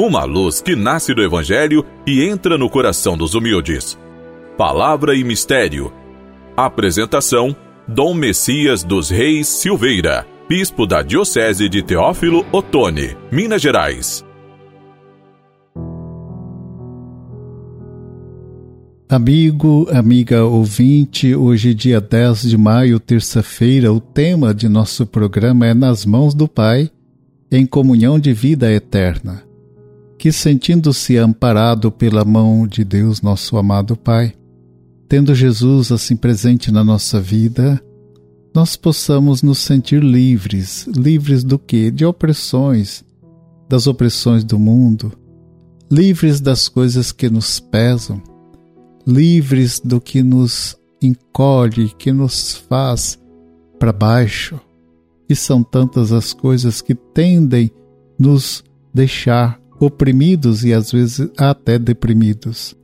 [0.00, 3.98] uma luz que nasce do Evangelho e entra no coração dos humildes.
[4.56, 5.92] Palavra e Mistério.
[6.56, 7.54] Apresentação:
[7.86, 14.24] Dom Messias dos Reis Silveira, Bispo da Diocese de Teófilo Otoni, Minas Gerais.
[19.06, 25.74] Amigo, amiga ouvinte, hoje, dia 10 de maio, terça-feira, o tema de nosso programa é
[25.74, 26.88] Nas Mãos do Pai,
[27.50, 29.49] em comunhão de vida eterna
[30.20, 34.34] que, sentindo-se amparado pela mão de Deus, nosso amado Pai,
[35.08, 37.82] tendo Jesus assim presente na nossa vida,
[38.54, 41.90] nós possamos nos sentir livres, livres do que?
[41.90, 43.02] De opressões,
[43.66, 45.10] das opressões do mundo,
[45.90, 48.22] livres das coisas que nos pesam,
[49.06, 53.18] livres do que nos encolhe, que nos faz
[53.78, 54.60] para baixo.
[55.26, 57.70] E são tantas as coisas que tendem
[58.18, 58.62] nos
[58.92, 62.76] deixar oprimidos e às vezes até deprimidos.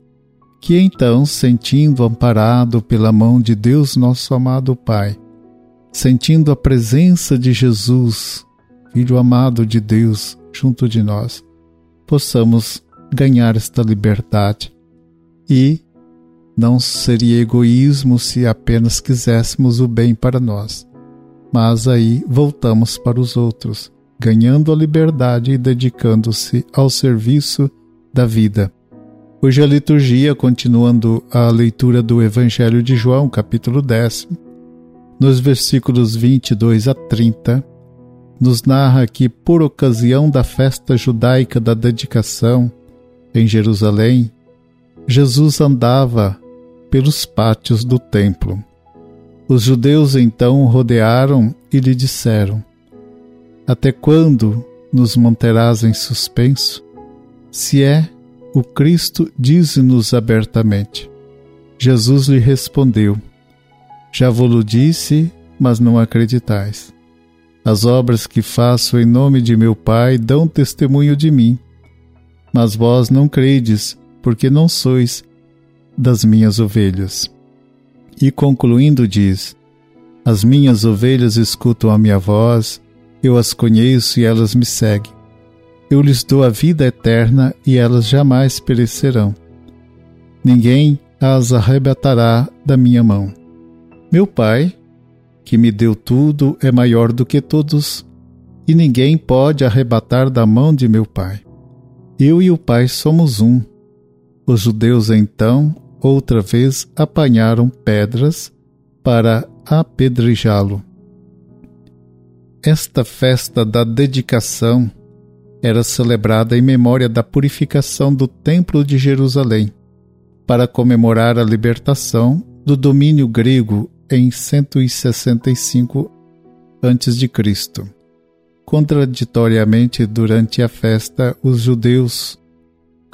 [0.59, 5.15] Que então, sentindo amparado pela mão de Deus, nosso amado Pai,
[5.93, 8.43] sentindo a presença de Jesus,
[8.91, 11.43] Filho amado de Deus, junto de nós,
[12.07, 12.83] possamos
[13.13, 14.73] ganhar esta liberdade.
[15.47, 15.81] E
[16.57, 20.87] não seria egoísmo se apenas quiséssemos o bem para nós,
[21.53, 27.69] mas aí voltamos para os outros ganhando a liberdade e dedicando-se ao serviço
[28.13, 28.71] da vida.
[29.41, 34.27] Hoje a liturgia, continuando a leitura do Evangelho de João, capítulo 10,
[35.19, 37.63] nos versículos 22 a 30,
[38.39, 42.71] nos narra que, por ocasião da festa judaica da dedicação
[43.33, 44.31] em Jerusalém,
[45.07, 46.37] Jesus andava
[46.89, 48.63] pelos pátios do templo.
[49.47, 52.63] Os judeus então rodearam e lhe disseram:
[53.67, 56.83] até quando nos manterás em suspenso?
[57.51, 58.09] Se é
[58.53, 61.09] o Cristo, dize-nos abertamente.
[61.77, 63.17] Jesus lhe respondeu:
[64.11, 66.93] Já vou-lo disse, mas não acreditais.
[67.63, 71.59] As obras que faço em nome de meu Pai dão testemunho de mim.
[72.53, 75.23] Mas vós não credes, porque não sois
[75.97, 77.29] das minhas ovelhas.
[78.21, 79.55] E concluindo, diz:
[80.23, 82.81] As minhas ovelhas escutam a minha voz,
[83.27, 85.13] eu as conheço e elas me seguem.
[85.89, 89.33] Eu lhes dou a vida eterna e elas jamais perecerão.
[90.43, 93.33] Ninguém as arrebatará da minha mão.
[94.11, 94.73] Meu Pai,
[95.43, 98.05] que me deu tudo, é maior do que todos,
[98.67, 101.39] e ninguém pode arrebatar da mão de meu Pai.
[102.19, 103.61] Eu e o Pai somos um.
[104.45, 108.51] Os judeus então, outra vez, apanharam pedras
[109.03, 110.83] para apedrejá-lo.
[112.67, 114.91] Esta festa da dedicação
[115.63, 119.71] era celebrada em memória da purificação do Templo de Jerusalém,
[120.45, 126.11] para comemorar a libertação do domínio grego em 165
[126.81, 127.31] a.C.
[128.65, 132.37] Contraditoriamente, durante a festa, os judeus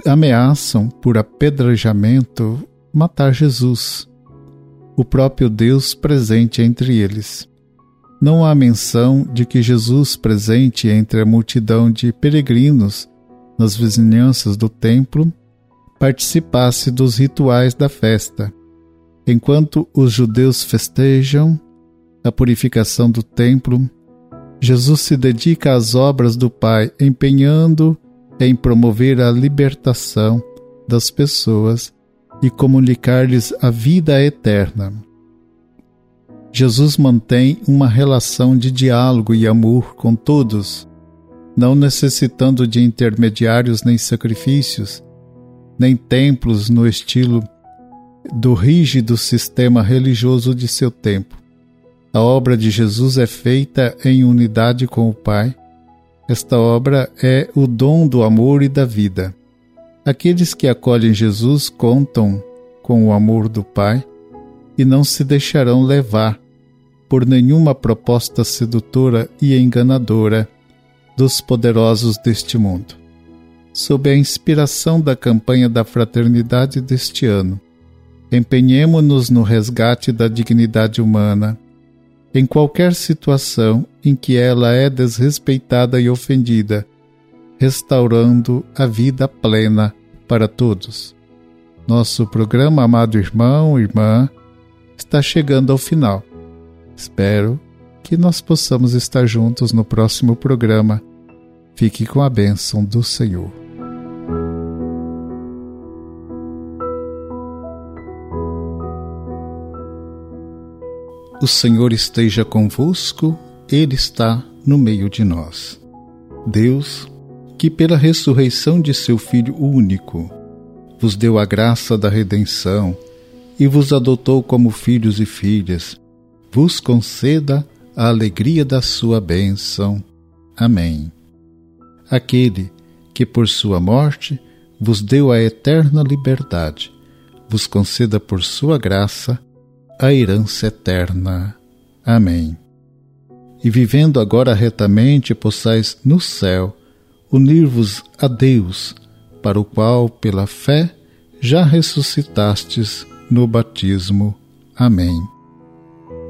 [0.03, 4.09] ameaçam, por apedrejamento, matar Jesus,
[4.97, 7.52] o próprio Deus presente entre eles
[8.23, 13.09] não há menção de que Jesus, presente entre a multidão de peregrinos
[13.59, 15.29] nas vizinhanças do templo,
[15.99, 18.49] participasse dos rituais da festa.
[19.27, 21.59] Enquanto os judeus festejam
[22.23, 23.89] a purificação do templo,
[24.61, 27.97] Jesus se dedica às obras do Pai, empenhando
[28.39, 30.41] em promover a libertação
[30.87, 31.93] das pessoas
[32.41, 34.93] e comunicar-lhes a vida eterna.
[36.55, 40.87] Jesus mantém uma relação de diálogo e amor com todos,
[41.57, 45.03] não necessitando de intermediários nem sacrifícios,
[45.79, 47.43] nem templos no estilo
[48.31, 51.35] do rígido sistema religioso de seu tempo.
[52.13, 55.55] A obra de Jesus é feita em unidade com o Pai.
[56.29, 59.33] Esta obra é o dom do amor e da vida.
[60.05, 62.43] Aqueles que acolhem Jesus contam
[62.83, 64.05] com o amor do Pai
[64.77, 66.42] e não se deixarão levar
[67.07, 70.47] por nenhuma proposta sedutora e enganadora
[71.15, 72.95] dos poderosos deste mundo.
[73.71, 77.59] Sob a inspiração da campanha da fraternidade deste ano,
[78.31, 81.57] empenhemo-nos no resgate da dignidade humana,
[82.33, 86.85] em qualquer situação em que ela é desrespeitada e ofendida,
[87.59, 89.93] restaurando a vida plena
[90.27, 91.15] para todos.
[91.87, 94.29] Nosso programa, amado irmão, irmã,
[94.97, 96.23] está chegando ao final.
[96.95, 97.59] Espero
[98.03, 101.01] que nós possamos estar juntos no próximo programa.
[101.75, 103.51] Fique com a bênção do Senhor.
[111.41, 113.37] O Senhor esteja convosco,
[113.69, 115.79] Ele está no meio de nós.
[116.45, 117.07] Deus,
[117.57, 120.29] que pela ressurreição de seu Filho único,
[120.99, 122.95] vos deu a graça da redenção
[123.59, 125.99] e vos adotou como filhos e filhas
[126.53, 130.03] vos conceda a alegria da sua bênção.
[130.55, 131.11] Amém.
[132.07, 132.71] Aquele
[133.11, 134.39] que por sua morte
[134.79, 136.93] vos deu a eterna liberdade,
[137.49, 139.39] vos conceda por sua graça
[139.99, 141.55] a herança eterna.
[142.05, 142.55] Amém.
[143.63, 146.77] E vivendo agora retamente, possais no céu
[147.31, 148.93] unir-vos a Deus,
[149.41, 150.93] para o qual, pela fé,
[151.41, 154.35] já ressuscitastes no batismo.
[154.75, 155.32] Amém.